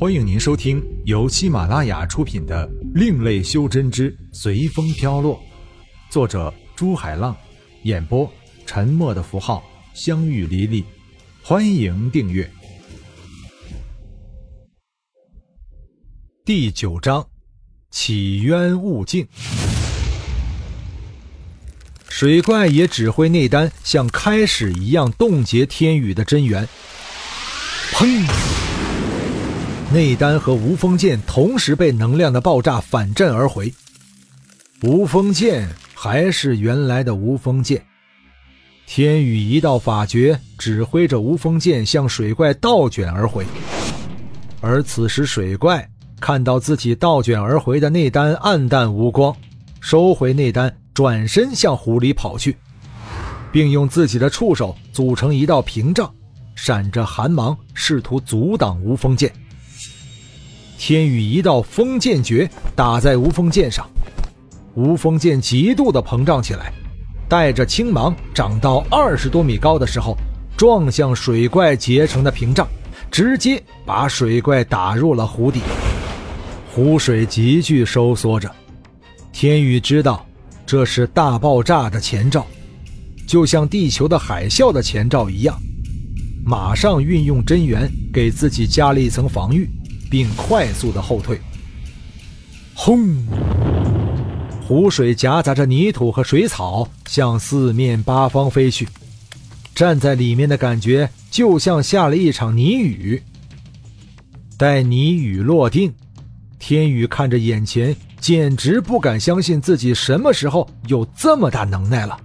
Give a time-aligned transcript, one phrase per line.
[0.00, 5.34] 欢迎您收听由喜马拉雅出品的《另类修真之随风飘落》，
[6.08, 7.36] 作者朱海浪，
[7.82, 8.32] 演播
[8.64, 9.60] 沉默的符号、
[9.94, 10.84] 相遇离离。
[11.42, 12.48] 欢迎订阅。
[16.44, 17.26] 第九章：
[17.90, 19.26] 起冤勿境。
[22.08, 26.68] 水怪也指挥内丹像开始一样冻结天宇的真元。
[27.90, 28.24] 砰！
[29.90, 33.72] 内丹和无风剑同时被能量的爆炸反震而回。
[34.82, 37.82] 无风剑还是原来的无风剑。
[38.86, 43.46] 天宇一道法诀指挥着无风剑向水怪倒卷而回。
[44.60, 45.88] 而此时水怪
[46.20, 49.34] 看到自己倒卷而回的内丹暗淡无光，
[49.80, 52.54] 收回内丹，转身向湖里跑去，
[53.50, 56.12] 并用自己的触手组成一道屏障。
[56.54, 59.32] 闪着寒芒，试图阻挡无风剑。
[60.78, 63.84] 天宇一道风剑诀打在无风剑上，
[64.74, 66.72] 无风剑极度的膨胀起来，
[67.28, 70.16] 带着青芒长到二十多米高的时候，
[70.56, 72.66] 撞向水怪结成的屏障，
[73.10, 75.60] 直接把水怪打入了湖底。
[76.72, 78.48] 湖水急剧收缩着，
[79.32, 80.24] 天宇知道
[80.64, 82.46] 这是大爆炸的前兆，
[83.26, 85.58] 就像地球的海啸的前兆一样。
[86.46, 89.68] 马上运用真元给自己加了一层防御，
[90.10, 91.40] 并快速的后退。
[92.74, 93.16] 轰！
[94.62, 98.86] 湖水夹杂着泥土和水草向四面八方飞去，
[99.74, 103.22] 站在里面的感觉就像下了一场泥雨。
[104.58, 105.94] 待泥雨落定，
[106.58, 112.18] 天宇看着眼前，简直不敢相信自己什么时候有这么大能耐了。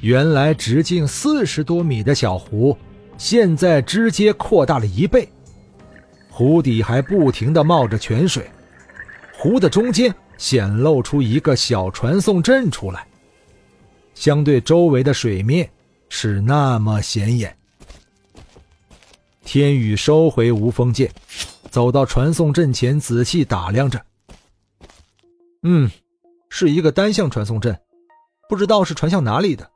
[0.00, 2.76] 原来直径四十多米的小湖，
[3.18, 5.28] 现在直接扩大了一倍。
[6.36, 8.46] 湖底还不停地冒着泉水，
[9.32, 13.06] 湖的中间显露出一个小传送阵出来，
[14.14, 15.66] 相对周围的水面
[16.10, 17.56] 是那么显眼。
[19.46, 21.10] 天宇收回无风剑，
[21.70, 23.98] 走到传送阵前，仔细打量着。
[25.62, 25.90] 嗯，
[26.50, 27.74] 是一个单向传送阵，
[28.46, 29.66] 不知道是传向哪里的。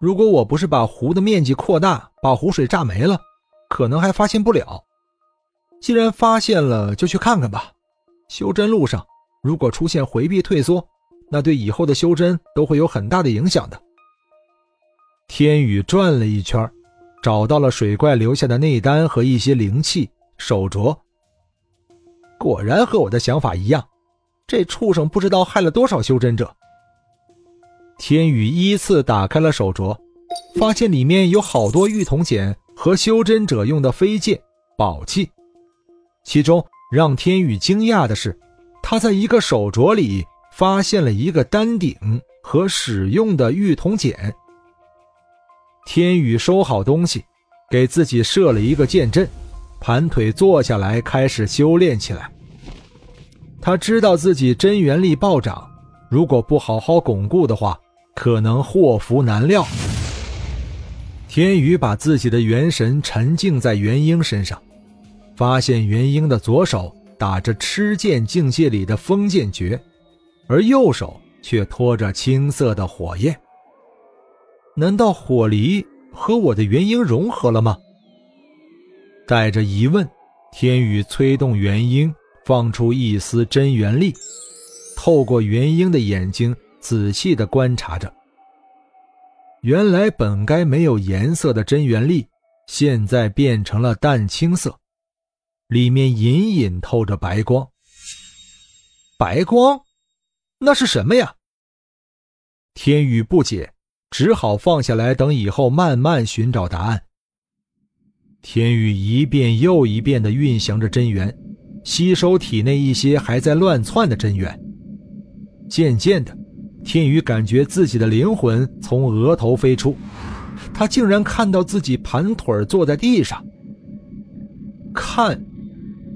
[0.00, 3.20] 如果我不是把湖的面积扩大，把湖水炸没了，
[3.68, 4.84] 可能还发现不了。
[5.80, 7.72] 既然发现了，就去看看吧。
[8.28, 9.06] 修真路上，
[9.42, 10.84] 如果出现回避退缩，
[11.30, 13.80] 那对以后的修真都会有很大的影响的。
[15.28, 16.68] 天宇转了一圈，
[17.22, 20.96] 找到了水怪留下的内丹和一些灵气手镯。
[22.38, 23.86] 果然和我的想法一样，
[24.46, 26.54] 这畜生不知道害了多少修真者。
[27.98, 29.96] 天宇依次打开了手镯，
[30.58, 34.40] 发现里面有好多玉铜简和修真者用的飞剑、
[34.76, 35.30] 宝器。
[36.26, 38.36] 其中让天宇惊讶的是，
[38.82, 41.96] 他在一个手镯里发现了一个丹鼎
[42.42, 44.34] 和使用的玉铜简。
[45.86, 47.24] 天宇收好东西，
[47.70, 49.28] 给自己设了一个剑阵，
[49.80, 52.28] 盘腿坐下来开始修炼起来。
[53.60, 55.64] 他知道自己真元力暴涨，
[56.10, 57.78] 如果不好好巩固的话。
[58.16, 59.62] 可能祸福难料。
[61.28, 64.58] 天宇把自己的元神沉浸在元婴身上，
[65.36, 69.80] 发现元婴的左手打着吃剑境界里的封剑诀，
[70.48, 73.38] 而右手却托着青色的火焰。
[74.74, 77.76] 难道火离和我的元婴融合了吗？
[79.26, 80.08] 带着疑问，
[80.52, 82.14] 天宇催动元婴，
[82.44, 84.12] 放出一丝真元力，
[84.96, 86.56] 透过元婴的眼睛。
[86.78, 88.12] 仔细的观察着，
[89.62, 92.24] 原来本该没有颜色的真元力，
[92.68, 94.72] 现在变成了淡青色，
[95.68, 97.68] 里面隐隐透着白光。
[99.18, 99.80] 白光，
[100.58, 101.34] 那是什么呀？
[102.74, 103.72] 天宇不解，
[104.10, 107.02] 只好放下来，等以后慢慢寻找答案。
[108.42, 111.36] 天宇一遍又一遍的运行着真元，
[111.82, 114.60] 吸收体内一些还在乱窜的真元，
[115.68, 116.36] 渐渐的。
[116.84, 119.96] 天宇感觉自己的灵魂从额头飞出，
[120.72, 123.44] 他竟然看到自己盘腿坐在地上。
[124.94, 125.44] 看，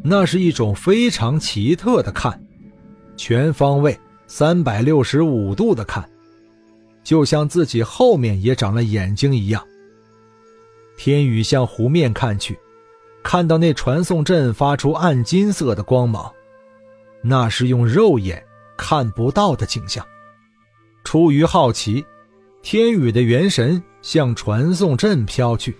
[0.02, 2.43] 那是一种非常奇特的看，
[3.17, 6.08] 全方位、三百六十五度的看，
[7.05, 9.62] 就像自己后面也长了眼睛一样。
[10.97, 12.58] 天宇向湖面看去，
[13.23, 16.32] 看到那传送阵发出暗金色的光芒，
[17.23, 18.43] 那是用肉眼
[18.76, 20.05] 看不到的景象。
[21.05, 22.05] 出于好奇，
[22.62, 25.76] 天宇的元神向传送阵飘去。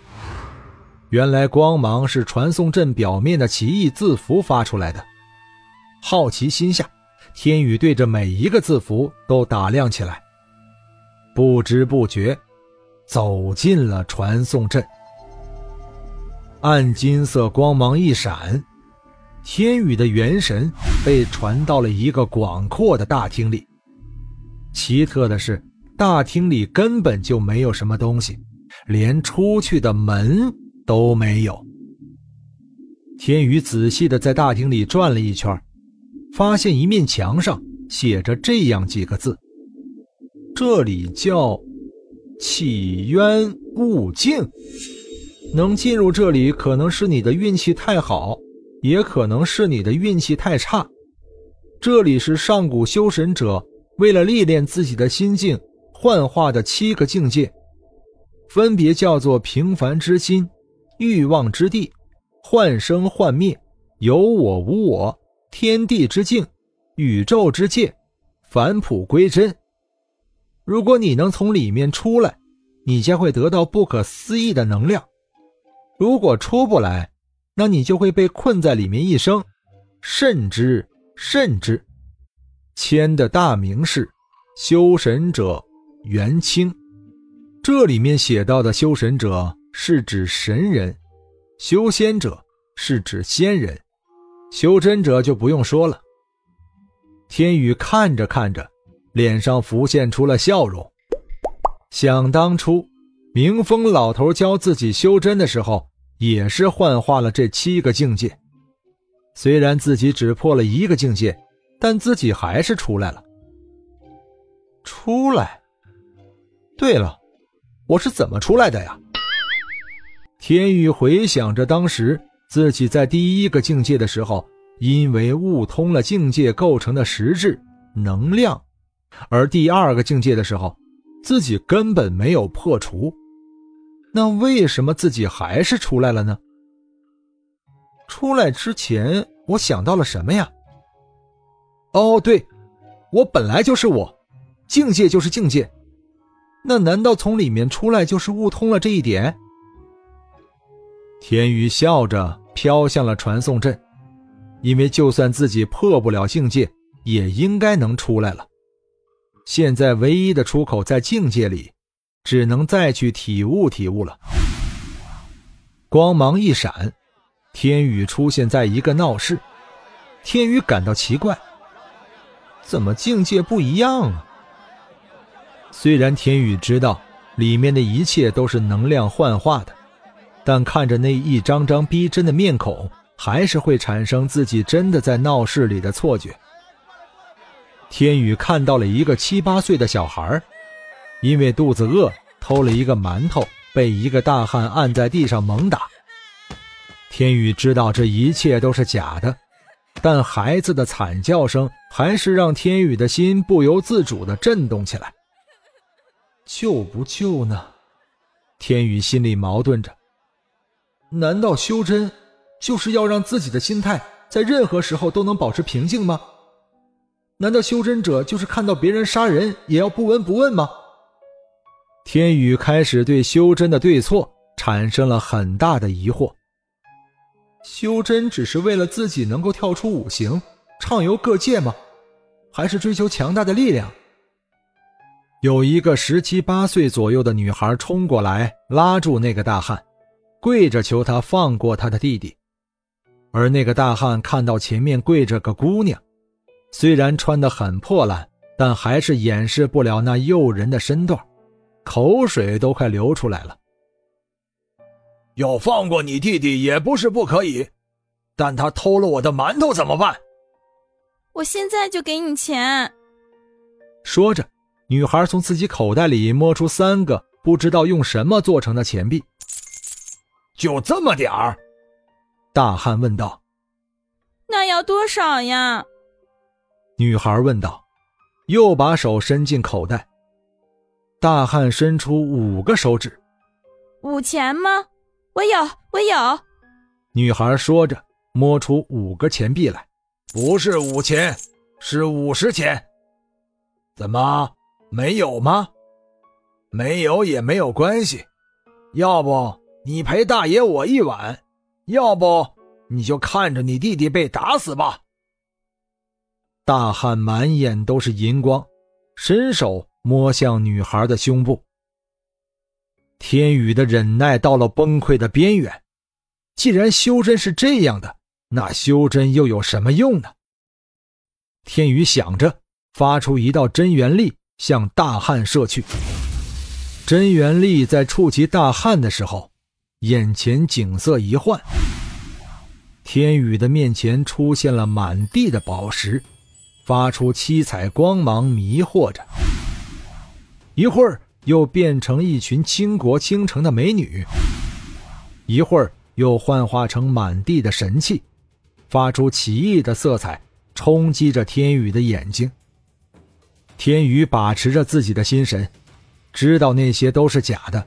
[1.11, 5.05] 原来光芒是传送阵表面的奇异字符发出来的。
[6.01, 6.89] 好奇心下，
[7.35, 10.23] 天宇对着每一个字符都打量起来。
[11.35, 12.39] 不知不觉，
[13.09, 14.85] 走进了传送阵。
[16.61, 18.63] 暗金色光芒一闪，
[19.43, 20.73] 天宇的元神
[21.05, 23.67] 被传到了一个广阔的大厅里。
[24.73, 25.61] 奇特的是，
[25.97, 28.39] 大厅里根本就没有什么东西，
[28.87, 30.53] 连出去的门
[30.91, 31.65] 都没有。
[33.17, 35.57] 天宇仔细的在大厅里转了一圈，
[36.35, 39.39] 发现一面墙上写着这样几个字。
[40.53, 41.57] 这里叫
[42.41, 44.45] 起渊悟境，
[45.55, 48.37] 能进入这里，可能是你的运气太好，
[48.83, 50.85] 也可能是你的运气太差。
[51.81, 53.65] 这里是上古修神者
[53.99, 55.57] 为了历练自己的心境
[55.93, 57.49] 幻化的七个境界，
[58.49, 60.45] 分别叫做平凡之心、
[61.01, 61.91] 欲望之地、
[62.43, 63.59] 幻生幻灭、
[64.01, 65.19] 有我无我、
[65.51, 66.47] 天地之境、
[66.97, 67.91] 宇宙之界、
[68.51, 69.53] 返璞归真。
[70.63, 72.37] 如果你能从里面出来，
[72.85, 75.01] 你将会得到不可思议的能量；
[75.99, 77.11] 如果出不来，
[77.55, 79.43] 那你就会被困在里面一生，
[80.03, 80.87] 甚至
[81.17, 81.83] 甚至。
[82.75, 84.07] 签的大名是
[84.55, 85.65] “修神者
[86.05, 86.71] 元清”，
[87.65, 90.97] 这里面写到的修神者是指神人，
[91.59, 92.43] 修仙者
[92.77, 93.79] 是指仙人，
[94.51, 96.01] 修真者就不用说了。
[97.29, 98.69] 天宇看着看着。
[99.13, 100.89] 脸上浮现出了笑容。
[101.91, 102.87] 想当初，
[103.35, 105.85] 明风老头教自己修真的时候，
[106.19, 108.39] 也是幻化了这七个境界。
[109.35, 111.37] 虽然自己只破了一个境界，
[111.81, 113.21] 但自己还是出来了。
[114.85, 115.61] 出来。
[116.79, 117.19] 对了，
[117.89, 118.97] 我是怎么出来的呀？
[120.51, 124.45] 天宇回想着当时自己在第一个境界的时候，
[124.81, 127.57] 因为悟通了境界构成的实质
[127.95, 128.61] 能量。
[129.29, 130.77] 而第二个境界的时候，
[131.23, 133.15] 自己根本没有破除，
[134.13, 136.37] 那为什么自己还是出来了呢？
[138.09, 140.51] 出来之前，我想到了什么呀？
[141.93, 142.45] 哦，对，
[143.13, 144.13] 我本来就是我，
[144.67, 145.71] 境界就是境界，
[146.65, 149.33] 那难道从里面出来就是悟通了这一点？
[151.21, 153.79] 天宇笑着飘向了传送阵，
[154.63, 156.69] 因为就算自己破不了境界，
[157.05, 158.47] 也应该能出来了。
[159.45, 161.71] 现在唯一的出口在境界里，
[162.25, 164.19] 只能再去体悟体悟了。
[165.89, 166.93] 光芒一闪，
[167.53, 169.39] 天宇出现在一个闹市。
[170.23, 171.39] 天宇感到奇怪，
[172.63, 174.25] 怎么境界不一样啊？
[175.71, 177.01] 虽然天宇知道
[177.37, 179.75] 里面的一切都是能量幻化的，
[180.45, 186.35] 但看着那一张张逼真的面孔，还是会产生自己真的在闹市里的错觉。
[187.89, 190.41] 天宇看到了一个七八岁的小孩，
[191.21, 195.83] 因为肚子饿偷了一个馒头，被一个大汉按在地上猛打。
[197.11, 199.37] 天宇知道这一切都是假的，
[200.01, 205.13] 但孩子的惨叫声还是让天宇的心不由自主地震动起来。
[206.47, 207.67] 救不救呢？
[208.59, 209.93] 天宇心里矛盾着。
[211.13, 212.11] 难道修真
[212.61, 216.21] 就是要让自己的心态在任何时候都能保持平静吗？
[217.37, 220.69] 难道修真者就是看到别人杀人也要不闻不问吗？
[222.05, 226.33] 天宇开始对修真的对错产生了很大的疑惑。
[227.65, 230.41] 修真只是为了自己能够跳出五行，
[230.81, 231.75] 畅游各界吗？
[232.53, 233.91] 还是追求强大的力量？
[235.43, 239.83] 有一个十七八岁左右的女孩冲过来，拉住那个大汉，
[240.41, 242.35] 跪着求他放过他的弟弟。
[243.33, 246.01] 而那个大汉看到前面跪着个姑娘。
[246.73, 251.19] 虽然穿得很破烂，但还是掩饰不了那诱人的身段，
[251.85, 253.57] 口水都快流出来了。
[255.35, 257.67] 要放过你弟弟也不是不可以，
[258.37, 260.17] 但他偷了我的馒头怎么办？
[261.33, 262.93] 我现在就给你钱。
[264.05, 264.47] 说着，
[264.89, 269.23] 女孩从自己口袋里摸出三个不知道用什么做成的钱币。
[270.61, 271.57] 就这么点儿？
[272.53, 273.41] 大汉问道。
[274.47, 275.83] 那要多少呀？
[276.99, 277.83] 女孩问道，
[278.49, 280.07] 又把手伸进口袋。
[281.19, 283.19] 大汉伸出五个手指。
[284.03, 284.85] 五钱吗？
[285.33, 285.59] 我有，
[285.93, 286.39] 我有。
[287.13, 287.97] 女孩说着，
[288.35, 289.83] 摸出五个钱币来。
[290.31, 291.35] 不是五钱，
[291.79, 292.79] 是五十钱。
[293.97, 294.51] 怎么
[294.91, 295.67] 没有吗？
[296.69, 298.23] 没有也没有关系。
[298.93, 301.43] 要不你陪大爷我一晚，
[301.87, 302.47] 要不
[302.91, 305.01] 你就看着你弟弟被打死吧。
[306.67, 308.65] 大汉满眼都是银光，
[309.17, 311.65] 伸手摸向女孩的胸部。
[313.19, 315.83] 天宇的忍耐到了崩溃的边缘。
[316.57, 318.17] 既然修真是这样的，
[318.49, 320.31] 那修真又有什么用呢？
[321.65, 322.61] 天宇想着，
[322.93, 325.83] 发出一道真元力向大汉射去。
[327.07, 329.50] 真元力在触及大汉的时候，
[330.01, 331.61] 眼前景色一换，
[333.05, 336.23] 天宇的面前出现了满地的宝石，
[336.87, 339.23] 发出七彩光芒，迷惑着。
[340.75, 344.25] 一会儿又变成一群倾国倾城的美女，
[345.45, 345.93] 一会儿。
[346.17, 348.23] 又幻化成满地的神器，
[348.91, 350.39] 发出奇异的色彩，
[350.75, 352.51] 冲击着天宇的眼睛。
[353.79, 355.67] 天宇把持着自己的心神，
[356.31, 357.87] 知道那些都是假的。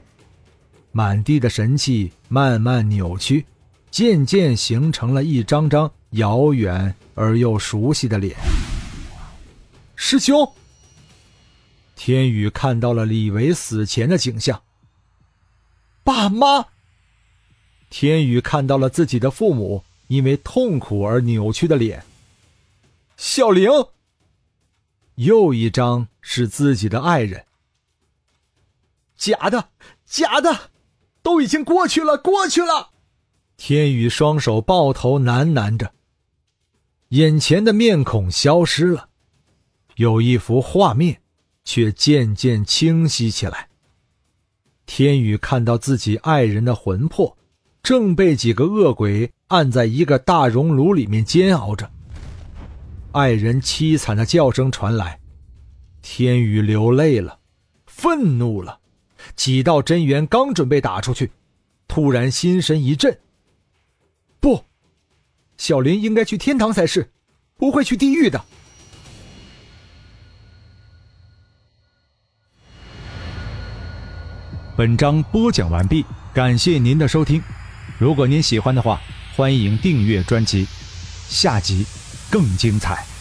[0.96, 3.44] 满地的神器慢慢扭曲，
[3.90, 8.36] 渐渐形成了一张张遥远而又熟悉的脸。
[9.96, 10.48] 师兄，
[11.96, 14.62] 天宇看到了李维死前的景象。
[16.04, 16.64] 爸妈。
[17.90, 22.04] 天宇看到了自己的父母因为痛苦而扭曲的脸。
[23.16, 23.68] 小玲，
[25.16, 27.44] 又一张是自己的爱人。
[29.16, 29.70] 假的，
[30.04, 30.70] 假的，
[31.24, 32.90] 都已经过去了，过去了。
[33.56, 35.92] 天宇双手抱头喃喃着，
[37.08, 39.08] 眼前的面孔消失了，
[39.96, 41.20] 有一幅画面，
[41.64, 43.68] 却渐渐清晰起来。
[44.86, 47.36] 天宇看到自己爱人的魂魄。
[47.82, 51.90] 正被几个恶鬼按在一个大熔炉里面煎熬着，
[53.12, 55.20] 爱人凄惨的叫声传来，
[56.00, 57.40] 天宇流泪了，
[57.84, 58.80] 愤怒了，
[59.36, 61.30] 几道真元刚准备打出去，
[61.88, 63.18] 突然心神一震。
[64.40, 64.64] 不，
[65.56, 67.10] 小林应该去天堂才是，
[67.56, 68.44] 不会去地狱的。
[74.76, 77.40] 本章播讲完毕，感谢您的收听。
[77.98, 79.00] 如果您喜欢的话，
[79.36, 80.66] 欢迎订阅专辑，
[81.28, 81.86] 下集
[82.30, 83.13] 更精彩。